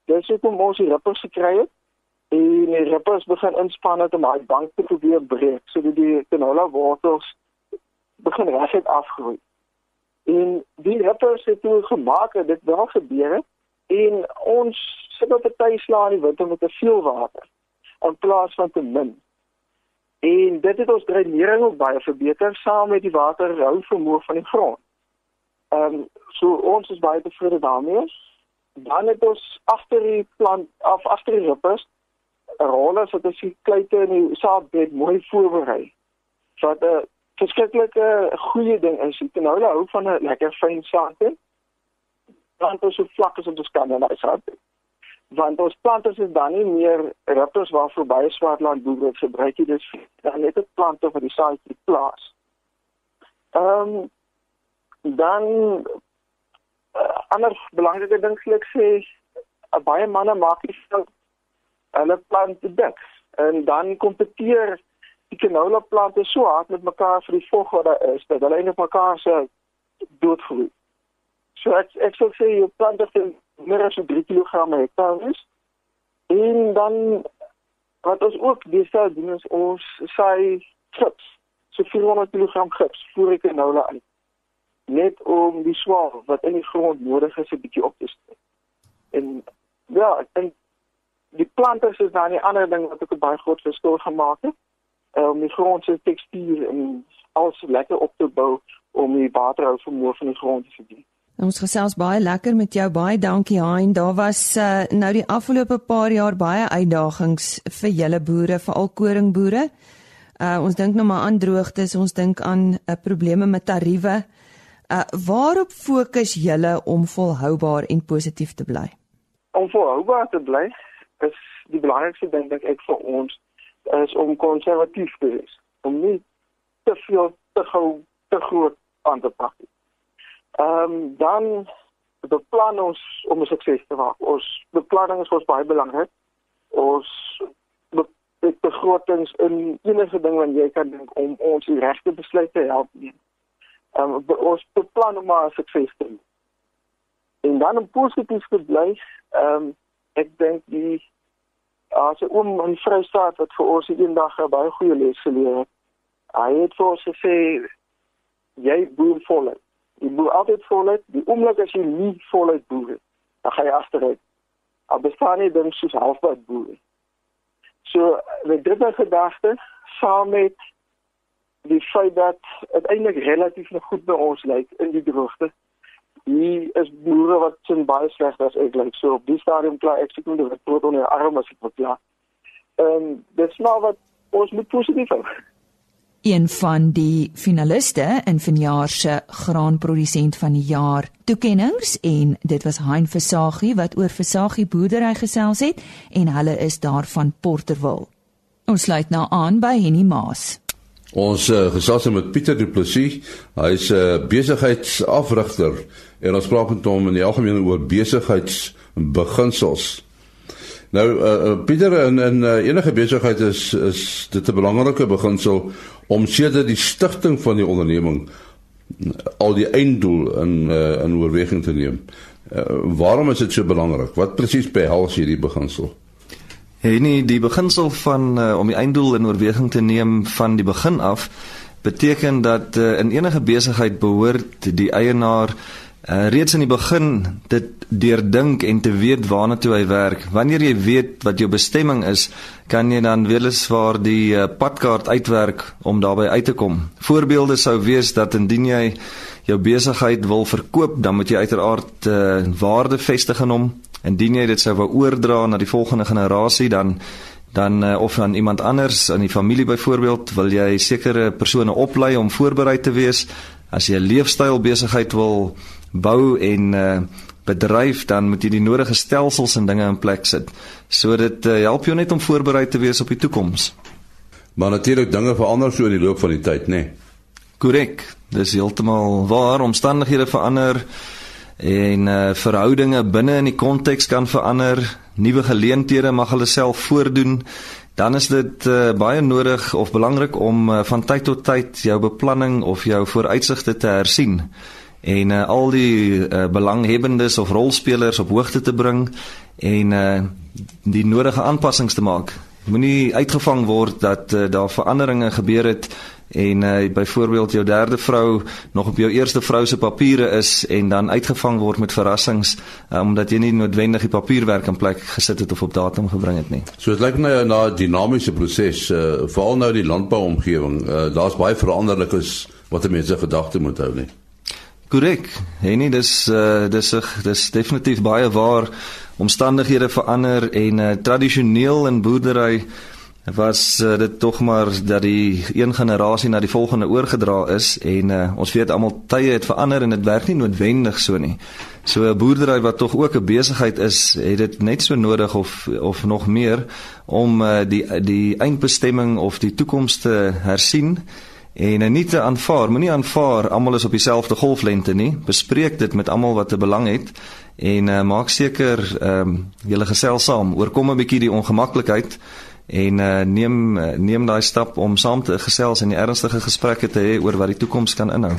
Dis 0.05 0.29
hoekom 0.29 0.61
ons 0.61 0.77
die 0.77 0.89
rippers 0.89 1.21
gekry 1.21 1.59
het 1.59 1.71
en 2.33 2.65
die 2.65 2.85
rippers 2.89 3.25
begin 3.25 3.57
inspann 3.59 4.01
het 4.01 4.15
om 4.15 4.21
daai 4.25 4.43
bank 4.49 4.71
te 4.75 4.83
probeer 4.83 5.23
breek 5.23 5.61
sodat 5.65 5.95
die 5.95 6.27
canola 6.29 6.69
wortels 6.69 7.27
begin 8.17 8.49
reguit 8.49 8.87
afgroei. 8.87 9.39
En 10.25 10.65
die 10.87 11.03
rippers 11.03 11.45
het 11.45 11.61
toe 11.61 11.83
gemaak 11.83 12.33
dat 12.33 12.47
dit 12.47 12.63
wel 12.63 12.87
gebeur 12.87 13.35
het 13.35 13.49
en 13.87 14.25
ons 14.45 14.81
sit 15.19 15.35
op 15.35 15.45
'n 15.45 15.55
tuislaan 15.57 16.13
in 16.13 16.19
die 16.19 16.27
winter 16.27 16.47
met 16.47 16.61
te 16.61 16.69
veel 16.69 17.03
water 17.03 17.49
in 18.01 18.17
plaas 18.19 18.55
van 18.55 18.71
te 18.71 18.83
min. 18.83 19.23
En 20.19 20.61
dit 20.61 20.77
het 20.79 20.93
ons 20.93 21.05
dreinering 21.05 21.63
ook 21.63 21.77
baie 21.77 22.01
verbeter 22.01 22.57
saam 22.57 22.89
met 22.89 23.03
die 23.03 23.11
waterhou 23.11 23.83
vermoë 23.83 24.21
van 24.25 24.35
die 24.35 24.45
grond. 24.45 24.79
Ehm 25.69 25.95
um, 25.95 26.09
so 26.29 26.55
ons 26.55 26.89
is 26.89 26.99
baie 26.99 27.23
tevrede 27.23 27.59
daarmee. 27.59 28.05
Dan 28.73 29.07
het 29.07 29.25
ons 29.25 29.61
agter 29.65 30.01
die 30.01 30.29
plant 30.37 30.69
af 30.79 31.07
agter 31.07 31.33
die 31.33 31.47
rippers 31.47 31.89
rolle 32.59 33.07
wat 33.11 33.25
as 33.25 33.41
jy 33.41 33.55
kleite 33.63 34.03
in 34.07 34.13
die 34.13 34.37
saadbed 34.41 34.93
mooi 34.93 35.21
voorberei. 35.31 35.93
So 36.59 36.71
'n 36.71 37.07
verskriklike 37.41 38.31
goeie 38.53 38.79
ding 38.81 38.99
is 39.01 39.23
kan 39.33 39.43
nou 39.43 39.61
hou 39.63 39.87
van 39.93 40.09
'n 40.09 40.25
lekker 40.27 40.53
fyn 40.61 40.83
saadbed. 40.83 41.37
Plant 42.57 42.83
ons 42.83 42.95
so 42.95 43.05
vlak 43.05 43.39
as 43.39 43.47
ons 43.47 43.71
kan 43.71 43.91
in 43.91 44.01
daai 44.01 44.17
saadbed. 44.17 44.59
Want 45.29 45.61
ons 45.61 45.77
plante 45.81 46.09
is 46.09 46.33
dan 46.33 46.53
nie 46.53 46.65
meer 46.65 47.13
rippers 47.25 47.71
waar 47.71 47.91
verby 47.91 48.29
swartland 48.29 48.83
boere 48.83 49.15
gebruik 49.15 49.57
jy 49.57 49.65
dis 49.65 49.95
dan 50.23 50.41
net 50.41 50.59
'n 50.59 50.67
plante 50.75 51.11
vir 51.11 51.21
die 51.21 51.37
saadjie 51.39 51.77
plaas. 51.85 52.35
Ehm 53.51 53.89
um, 53.89 54.11
dan 55.03 55.43
uh, 56.93 57.19
ander 57.29 57.69
belangrike 57.73 58.19
ding 58.21 58.39
sê 58.43 58.55
ek 58.55 58.67
sê 58.75 58.89
baie 59.85 60.07
manne 60.07 60.35
maak 60.35 60.63
nie 60.63 60.77
hulle 61.99 62.17
plante 62.29 62.75
dik 62.75 62.99
en 63.43 63.65
dan 63.65 63.97
kompeteer 63.97 64.81
die 65.33 65.39
canola 65.39 65.81
plante 65.81 66.25
so 66.25 66.45
hard 66.45 66.69
met 66.69 66.83
mekaar 66.83 67.23
vir 67.25 67.39
die 67.39 67.49
vog 67.49 67.71
wat 67.71 67.85
daar 67.89 68.03
is 68.15 68.25
dat 68.29 68.41
hulle 68.41 68.57
eintlik 68.57 68.81
mekaar 68.81 69.19
se 69.19 69.37
doodgroei. 70.25 70.69
So 71.63 71.77
ek 71.79 71.95
ek 72.09 72.19
sou 72.19 72.29
sê 72.37 72.51
jou 72.59 72.69
plante 72.77 73.09
het 73.13 73.33
meer 73.71 73.85
as 73.87 73.97
3 73.97 74.25
kg 74.29 74.67
hektaar 74.75 75.23
is. 75.31 75.41
En 76.27 76.73
dan 76.75 77.25
wat 78.03 78.23
ons 78.29 78.39
ook 78.41 78.65
besou 78.75 79.07
doen 79.15 79.35
is 79.35 79.47
ons 79.49 79.85
saai 80.17 80.67
chips. 80.91 81.29
So 81.71 81.85
400 81.85 82.31
kg 82.31 82.67
chips 82.77 83.05
voor 83.15 83.33
ek 83.33 83.45
canola 83.47 83.87
uit. 83.89 84.03
Net 84.91 85.23
om 85.23 85.63
die 85.63 85.77
swaar 85.79 86.19
wat 86.27 86.45
in 86.45 86.59
die 86.59 86.67
grond 86.73 87.01
nodig 87.01 87.37
is 87.39 87.53
'n 87.53 87.61
bietjie 87.61 87.85
op 87.85 87.95
te 87.99 88.09
steek. 88.09 88.41
En 89.11 89.45
ja, 89.87 90.19
ek 90.19 90.29
dink 90.33 90.55
die 91.37 91.51
planters 91.55 91.99
is 91.99 92.13
dan 92.13 92.33
'n 92.33 92.45
ander 92.49 92.69
ding 92.71 92.89
wat 92.89 93.03
ook 93.03 93.13
'n 93.13 93.19
baie 93.19 93.39
groot 93.39 93.61
verskil 93.61 93.97
gemaak 93.99 94.39
het 94.41 94.55
uh, 95.13 95.31
om 95.31 95.41
die 95.41 95.53
grond 95.53 95.85
se 95.85 96.01
tekstuur 96.03 96.69
en 96.69 97.07
alles 97.33 97.65
lekker 97.67 97.97
op 97.97 98.13
te 98.17 98.29
bou 98.29 98.61
om 98.91 99.17
die 99.17 99.31
waterhou 99.33 99.79
vermoë 99.81 100.15
van 100.15 100.27
die 100.27 100.37
grond 100.37 100.65
te 100.65 100.71
verdien. 100.71 101.05
Ons 101.37 101.59
gesels 101.59 101.97
baie 101.97 102.21
lekker 102.21 102.55
met 102.57 102.75
jou. 102.75 102.91
Baie 102.91 103.19
dankie 103.19 103.61
Hein. 103.63 103.93
Daar 103.93 104.15
was 104.15 104.57
uh, 104.57 104.85
nou 104.91 105.13
die 105.13 105.27
afgelope 105.27 105.79
paar 105.79 106.13
jaar 106.13 106.37
baie 106.37 106.69
uitdagings 106.69 107.61
vir 107.81 107.91
julle 107.91 108.21
boere, 108.21 108.59
veral 108.59 108.89
koringboere. 108.89 109.65
Uh, 110.43 110.59
ons 110.63 110.75
dink 110.75 110.95
nou 110.95 111.07
maar 111.07 111.25
aan 111.27 111.39
droogtes, 111.39 111.95
ons 111.95 112.13
dink 112.13 112.41
aan 112.41 112.73
uh, 112.75 112.97
probleme 113.03 113.47
met 113.47 113.65
tariewe. 113.65 114.23
Uh, 114.93 115.03
waarop 115.27 115.71
fokus 115.71 116.35
julle 116.35 116.81
om 116.85 117.07
volhoubaar 117.07 117.89
en 117.89 118.05
positief 118.05 118.55
te 118.55 118.65
bly? 118.65 118.89
Om 119.59 119.71
volhoubaar 119.71 120.29
te 120.29 120.41
bly, 120.41 120.69
is 121.23 121.39
die 121.75 121.81
belangrikste 121.81 122.29
ding 122.31 122.49
dink 122.51 122.65
ek 122.65 122.83
vir 122.87 122.97
ons 123.19 123.39
is 124.03 124.15
om 124.15 124.37
konservatief 124.37 125.15
te 125.19 125.31
wees. 125.37 125.59
Om 125.89 126.01
nie 126.01 126.19
te 126.89 126.95
veel 127.07 127.33
te 127.53 127.65
gou 127.65 128.03
te 128.29 128.41
groot 128.41 128.77
aan 129.03 129.21
te 129.21 129.31
pak 129.31 129.55
nie. 129.59 129.71
Ehm 130.53 130.93
um, 130.93 131.17
dan 131.17 131.69
beplan 132.29 132.79
ons 132.81 133.01
om 133.29 133.41
'n 133.41 133.47
sukses 133.47 133.87
te 133.87 133.95
maak. 133.95 134.15
Ons 134.19 134.65
beplanning 134.71 135.21
is 135.21 135.29
ons 135.29 135.45
baie 135.45 135.65
belangrik. 135.65 136.11
Ons 136.69 137.09
be 137.91 138.55
begrotings 138.61 139.33
in 139.33 139.79
enige 139.83 140.21
ding 140.21 140.35
wat 140.35 140.55
jy 140.55 140.71
kan 140.71 140.91
dink 140.91 141.17
om 141.17 141.35
ons 141.39 141.67
die 141.67 141.79
regte 141.79 142.13
besluite 142.13 142.53
te 142.53 142.67
help 142.67 142.89
neem. 142.93 143.19
Ehm 143.93 144.15
um, 144.15 144.25
ons 144.39 144.67
beplan 144.73 145.17
om 145.17 145.33
'n 145.33 145.51
sukses 145.51 145.93
te 145.97 146.05
hê. 146.05 146.19
En 147.41 147.59
dan 147.59 147.79
om 147.79 147.89
positief 147.91 148.47
te 148.49 148.59
bly, 148.59 149.01
ehm 149.31 149.55
um, 149.55 149.77
ek 150.13 150.39
dink 150.39 150.63
die 150.65 151.03
as 151.95 152.21
'n 152.21 152.31
oom 152.31 152.61
in 152.67 152.77
Vrystaat 152.77 153.37
wat 153.37 153.53
vir 153.57 153.67
ons 153.67 153.89
eendag 153.89 154.39
'n 154.39 154.49
baie 154.49 154.71
goeie 154.71 154.95
les 154.95 155.21
geleer 155.21 155.57
het. 155.59 155.69
Hy 156.33 156.51
het 156.63 156.75
vir 156.75 156.87
ons 156.87 157.03
gesê 157.03 157.69
jy 158.55 158.89
boer 158.97 159.21
voluit. 159.21 159.61
Jy 160.01 160.09
boer 160.09 160.31
altyd 160.31 160.65
voluit. 160.65 161.03
Die 161.07 161.27
oomblik 161.27 161.59
as 161.59 161.73
jy 161.73 161.85
nie 161.85 162.25
voluit 162.31 162.67
boer, 162.67 162.99
dan 163.43 163.53
gaan 163.53 163.65
jy 163.65 163.73
agteruit. 163.73 164.21
Al 164.87 165.01
bestaan 165.01 165.39
nie 165.39 165.51
ding 165.51 165.73
soos 165.75 165.93
halfpad 165.93 166.47
boer. 166.47 166.77
So 167.83 168.21
met 168.43 168.65
dit 168.65 168.81
in 168.81 168.95
gedagte, 168.95 169.57
saam 170.01 170.29
met 170.29 170.55
die 171.63 171.81
feit 171.81 172.15
dat 172.15 172.39
dit 172.73 172.87
eintlik 172.87 173.17
relatief 173.17 173.71
nog 173.71 173.85
goed 173.85 174.05
by 174.05 174.13
ons 174.13 174.45
lyk 174.45 174.71
in 174.73 174.91
die 174.91 175.03
droogte. 175.03 175.53
Hier 176.25 176.69
is 176.83 176.91
boere 177.05 177.39
wat 177.43 177.57
sin 177.67 177.85
baie 177.85 178.09
sleg 178.15 178.39
as 178.41 178.57
ek 178.57 178.77
lyk. 178.79 178.95
So 178.95 179.19
op 179.19 179.27
die 179.27 179.39
stadium 179.43 179.79
klaar 179.83 180.03
ek 180.03 180.15
sê 180.15 180.23
moet 180.27 180.39
dit 180.39 180.61
tot 180.65 180.85
onder 180.85 181.07
arm 181.07 181.41
as 181.41 181.49
ek 181.51 181.59
moet 181.61 181.75
klaar. 181.81 181.99
Ehm 182.83 183.17
dis 183.41 183.59
nou 183.59 183.81
wat 183.89 183.99
ons 184.31 184.51
moet 184.51 184.69
positief 184.69 185.11
hou. 185.11 185.23
Een 186.23 186.47
van 186.49 186.93
die 186.95 187.31
finaliste 187.35 188.23
in 188.31 188.39
vanjaar 188.41 188.89
se 188.89 189.21
graanprodusent 189.27 190.37
van 190.39 190.53
die 190.55 190.63
jaar 190.69 191.09
toekenninge 191.25 191.99
en 192.03 192.37
dit 192.41 192.63
was 192.63 192.79
Hein 192.79 193.07
Versagie 193.11 193.75
wat 193.75 193.97
oor 193.99 194.09
Versagie 194.09 194.67
boerdery 194.67 195.15
gesels 195.19 195.61
het 195.67 195.83
en 196.11 196.31
hulle 196.31 196.55
is 196.59 196.79
daar 196.81 197.05
van 197.05 197.35
Porterville. 197.41 198.07
Ons 198.71 198.83
sluit 198.87 199.11
nou 199.11 199.27
aan 199.31 199.59
by 199.59 199.75
Henny 199.83 200.07
Maas. 200.07 200.62
Ons 201.13 201.51
uh, 201.53 201.67
gesels 201.75 202.07
met 202.09 202.33
Pieter 202.33 202.57
Du 202.57 202.67
Plessis. 202.73 203.21
Hy's 203.55 203.91
'n 203.91 203.95
uh, 203.95 204.27
besigheidsafrigter 204.29 205.73
en 206.21 206.35
ons 206.35 206.47
praat 206.47 206.71
met 206.71 206.85
hom 206.85 207.09
in 207.09 207.15
die 207.15 207.25
algemeen 207.25 207.65
oor 207.65 207.79
besigheidsbeginsels. 207.79 210.05
Nou 210.93 211.21
uh, 211.21 211.65
Pieter 211.65 211.93
in 212.07 212.19
in 212.19 212.43
uh, 212.43 212.65
enige 212.65 212.93
besigheid 212.93 213.41
is 213.41 213.75
is 213.75 214.27
dit 214.31 214.49
'n 214.49 214.55
belangrike 214.55 215.07
beginsel 215.07 215.73
om 216.07 216.27
sedert 216.27 216.67
die 216.67 216.77
stigting 216.77 217.41
van 217.41 217.57
die 217.57 217.67
onderneming 217.67 218.29
al 219.39 219.55
die 219.55 219.69
einddoel 219.69 220.41
in 220.41 220.71
uh, 220.71 221.05
in 221.05 221.17
oorweging 221.17 221.63
te 221.63 221.73
neem. 221.73 222.01
Uh, 222.53 222.63
waarom 222.85 223.31
is 223.31 223.39
dit 223.39 223.53
so 223.53 223.65
belangrik? 223.65 224.15
Wat 224.15 224.37
presies 224.37 224.71
behels 224.71 225.15
hierdie 225.15 225.39
beginsel? 225.39 225.97
Hey 226.83 226.99
nee, 226.99 227.21
die 227.23 227.39
beginsel 227.39 227.93
van 227.95 228.39
uh, 228.43 228.59
om 228.59 228.67
die 228.67 228.75
einddoel 228.75 229.15
in 229.15 229.27
oorweging 229.29 229.69
te 229.71 229.79
neem 229.79 230.25
van 230.27 230.57
die 230.59 230.65
begin 230.67 230.97
af 230.99 231.29
beteken 231.87 232.41
dat 232.43 232.75
uh, 232.75 232.97
in 232.99 233.13
enige 233.15 233.39
besigheid 233.41 234.01
behoort 234.03 234.67
die 234.67 234.89
eienaar 234.91 235.53
uh, 235.55 236.27
reeds 236.35 236.57
in 236.59 236.65
die 236.65 236.71
begin 236.73 237.07
dit 237.55 237.87
deurdink 237.87 238.67
en 238.67 238.81
te 238.83 238.91
weet 238.99 239.29
waarna 239.31 239.61
toe 239.63 239.77
hy 239.77 239.85
werk. 239.87 240.27
Wanneer 240.35 240.65
jy 240.67 240.73
weet 240.89 241.23
wat 241.23 241.39
jou 241.39 241.47
bestemming 241.53 242.03
is, 242.03 242.27
kan 242.67 242.91
jy 242.91 242.99
dan 243.07 243.29
weliswaar 243.31 244.01
die 244.03 244.35
uh, 244.35 244.49
padkaart 244.51 245.07
uitwerk 245.07 245.63
om 245.87 246.03
daarby 246.03 246.27
uit 246.35 246.51
te 246.51 246.57
kom. 246.59 246.81
Voorbeelde 246.99 247.61
sou 247.63 247.77
wees 247.87 248.11
dat 248.19 248.35
indien 248.35 248.67
jy 248.73 248.83
jou 249.47 249.61
besigheid 249.63 250.27
wil 250.27 250.43
verkoop, 250.51 250.99
dan 250.99 251.21
moet 251.21 251.31
jy 251.31 251.47
uiteraard 251.47 252.11
uh, 252.11 252.43
waarde 252.59 252.99
vestig 252.99 253.47
in 253.47 253.55
hom 253.55 253.71
indien 254.05 254.35
jy 254.41 254.47
dit 254.51 254.61
sou 254.61 254.75
wou 254.79 254.89
oordra 255.03 255.47
na 255.47 255.59
die 255.61 255.69
volgende 255.69 256.05
generasie 256.09 256.69
dan 256.69 256.99
dan 257.53 257.85
uh, 257.85 258.01
of 258.01 258.19
aan 258.19 258.35
iemand 258.35 258.61
anders 258.61 259.11
in 259.13 259.21
die 259.21 259.29
familie 259.29 259.65
byvoorbeeld 259.69 260.31
wil 260.35 260.49
jy 260.53 260.79
sekere 260.81 261.31
persone 261.37 261.73
oplei 261.73 262.17
om 262.17 262.31
voorberei 262.31 262.79
te 262.81 262.91
wees. 262.91 263.27
As 263.71 263.87
jy 263.87 264.01
'n 264.01 264.09
leefstyl 264.09 264.61
besigheid 264.61 265.13
wil 265.13 265.57
bou 265.93 266.39
en 266.41 266.73
uh, 266.75 267.01
bedryf 267.45 268.05
dan 268.05 268.29
moet 268.29 268.43
jy 268.43 268.51
die 268.51 268.61
nodige 268.65 268.95
stelsels 268.95 269.57
en 269.57 269.67
dinge 269.67 269.85
in 269.85 269.99
plek 269.99 270.25
sit. 270.27 270.51
So 270.89 271.17
dit 271.17 271.47
uh, 271.47 271.61
help 271.61 271.85
jou 271.85 271.97
net 271.97 272.13
om 272.13 272.21
voorberei 272.21 272.69
te 272.69 272.79
wees 272.79 273.01
op 273.01 273.09
die 273.09 273.21
toekoms 273.21 273.73
maar 274.55 274.71
natuurlik 274.71 275.13
dinge 275.13 275.35
verander 275.35 275.73
so 275.73 275.85
in 275.85 275.97
die 275.97 276.03
loop 276.03 276.19
van 276.21 276.35
die 276.35 276.43
tyd 276.45 276.69
nê 276.69 276.77
nee. 276.77 276.91
korrek 277.59 278.05
dis 278.33 278.55
heeltemal 278.57 279.27
waar. 279.29 279.61
Omstandighede 279.61 280.27
verander 280.27 280.81
en 281.63 282.09
uh, 282.11 282.35
verhoudinge 282.35 283.05
binne 283.07 283.37
in 283.39 283.47
die 283.53 283.55
konteks 283.55 284.09
kan 284.11 284.27
verander, 284.27 284.83
nuwe 285.15 285.45
geleenthede 285.47 286.11
mag 286.11 286.33
hulle 286.35 286.47
self 286.51 286.89
voordoen, 286.89 287.41
dan 287.95 288.17
is 288.19 288.27
dit 288.33 288.67
uh, 288.67 288.93
baie 288.99 289.21
nodig 289.23 289.75
of 289.75 289.93
belangrik 289.95 290.37
om 290.37 290.71
uh, 290.71 290.83
van 290.85 291.05
tyd 291.07 291.25
tot 291.29 291.45
tyd 291.47 291.85
jou 291.87 291.99
beplanning 292.03 292.63
of 292.63 292.87
jou 292.89 293.05
vooruitsigte 293.07 293.77
te 293.77 293.87
hersien 294.01 294.41
en 295.03 295.35
uh, 295.35 295.43
al 295.51 295.71
die 295.75 296.23
uh, 296.23 296.47
belanghebbendes 296.47 297.39
of 297.39 297.51
rolspelers 297.51 298.19
op 298.23 298.31
hoogte 298.31 298.61
te 298.61 298.75
bring 298.75 299.09
en 299.59 299.93
uh, 299.93 300.23
die 300.83 301.05
nodige 301.07 301.43
aanpassings 301.43 301.95
te 301.95 302.03
maak. 302.03 302.33
Moenie 302.71 303.15
uitgevang 303.15 303.65
word 303.67 304.01
dat 304.01 304.33
uh, 304.33 304.47
daar 304.51 304.71
veranderinge 304.71 305.31
gebeur 305.35 305.67
het 305.67 305.89
en 306.33 306.63
uh, 306.63 306.93
byvoorbeeld 306.93 307.53
jou 307.53 307.65
derde 307.65 307.99
vrou 307.99 308.43
nog 308.73 308.87
op 308.87 308.97
jou 308.97 309.11
eerste 309.11 309.41
vrou 309.41 309.67
se 309.67 309.79
papiere 309.79 310.29
is 310.39 310.67
en 310.67 310.89
dan 310.89 311.11
uitgevang 311.11 311.59
word 311.59 311.79
met 311.79 311.93
verrassings 311.93 312.57
uh, 312.91 313.01
omdat 313.01 313.31
jy 313.31 313.39
nie 313.39 313.53
noodwendig 313.53 314.01
die 314.01 314.13
papierwerk 314.13 314.67
in 314.67 314.77
plek 314.77 315.01
gesit 315.15 315.39
het 315.39 315.53
of 315.53 315.63
op 315.63 315.75
datum 315.75 316.09
gebring 316.09 316.37
het 316.37 316.51
nie. 316.51 316.63
So 316.77 316.91
dit 316.91 317.01
lyk 317.01 317.19
nou 317.19 317.45
na 317.45 317.67
'n 317.69 317.77
dinamiese 317.77 318.33
proses 318.33 318.91
uh, 318.91 319.27
veral 319.27 319.57
nou 319.57 319.73
die 319.73 319.85
landbouomgewing. 319.85 320.83
Uh, 320.89 321.15
Daar's 321.15 321.37
baie 321.37 321.57
veranderlikes 321.57 322.49
wat 322.69 322.91
mense 322.91 323.19
gedagte 323.19 323.61
moet 323.61 323.79
hou 323.79 323.95
nie. 323.95 324.09
Korrek. 324.93 325.29
En 325.63 325.79
nie 325.79 325.91
dis 325.91 326.29
uh, 326.29 326.69
dis 326.69 326.95
dis 327.25 327.51
definitief 327.51 328.03
baie 328.05 328.29
waar 328.31 328.69
omstandighede 329.17 329.89
verander 329.89 330.51
en 330.53 330.79
uh, 330.79 330.91
tradisioneel 331.03 331.87
in 331.87 332.03
boerdery 332.03 332.65
was 333.25 333.81
uh, 333.81 333.99
dit 333.99 334.19
tog 334.19 334.41
maar 334.41 334.67
dat 334.85 335.03
die 335.03 335.45
een 335.55 335.75
generasie 335.75 336.29
na 336.29 336.41
die 336.41 336.51
volgende 336.51 336.89
oorgedra 336.89 337.47
is 337.47 337.79
en 337.79 338.09
uh, 338.11 338.33
ons 338.37 338.53
weet 338.53 338.71
almal 338.71 339.03
tye 339.07 339.31
het 339.31 339.45
verander 339.45 339.83
en 339.83 339.91
dit 339.95 340.05
werk 340.05 340.27
nie 340.27 340.37
noodwendig 340.37 340.99
so 340.99 341.17
nie. 341.17 341.37
So 341.85 342.11
'n 342.11 342.19
boerdery 342.19 342.61
wat 342.61 342.79
tog 342.79 342.97
ook 342.97 343.15
'n 343.15 343.25
besigheid 343.25 343.79
is, 343.79 344.17
het 344.19 344.39
dit 344.39 344.63
net 344.63 344.83
so 344.83 344.95
nodig 344.95 345.35
of 345.35 345.69
of 345.81 346.05
nog 346.05 346.27
meer 346.27 346.67
om 347.05 347.43
uh, 347.43 347.61
die 347.69 348.01
die 348.01 348.37
eindbestemming 348.37 349.19
of 349.19 349.39
die 349.39 349.55
toekoms 349.55 349.97
te 349.97 350.33
hersien 350.35 350.99
en 351.53 351.81
uh, 351.81 351.89
nie 351.89 352.05
te 352.05 352.21
aanvaar, 352.21 352.71
moenie 352.71 352.93
aanvaar 352.93 353.49
almal 353.49 353.75
is 353.75 353.85
op 353.85 353.91
dieselfde 353.91 354.35
golflengte 354.35 354.95
nie. 354.95 355.17
Bespreek 355.25 355.79
dit 355.79 355.95
met 355.95 356.09
almal 356.09 356.35
wat 356.35 356.53
'n 356.53 356.59
belang 356.59 356.89
het 356.89 357.11
en 357.57 357.89
uh, 357.89 358.03
maak 358.03 358.29
seker 358.29 358.97
ehm 359.01 359.29
um, 359.29 359.53
julle 359.67 359.87
gesels 359.87 360.25
saam, 360.25 360.55
oorkom 360.55 360.91
'n 360.91 360.97
bietjie 360.97 361.21
die 361.21 361.33
ongemaklikheid 361.33 362.19
en 362.67 362.99
uh, 362.99 363.21
neem 363.25 363.77
uh, 363.77 363.93
neem 363.99 364.27
daai 364.27 364.43
stap 364.43 364.77
om 364.77 364.97
saam 364.97 365.23
te 365.23 365.39
gesels 365.39 365.83
en 365.83 365.93
ernstige 365.93 366.41
gesprekke 366.41 366.89
te 366.89 367.01
hê 367.01 367.17
oor 367.23 367.37
wat 367.37 367.53
die 367.53 367.61
toekoms 367.65 367.95
kan 367.95 368.13
inhou. 368.13 368.37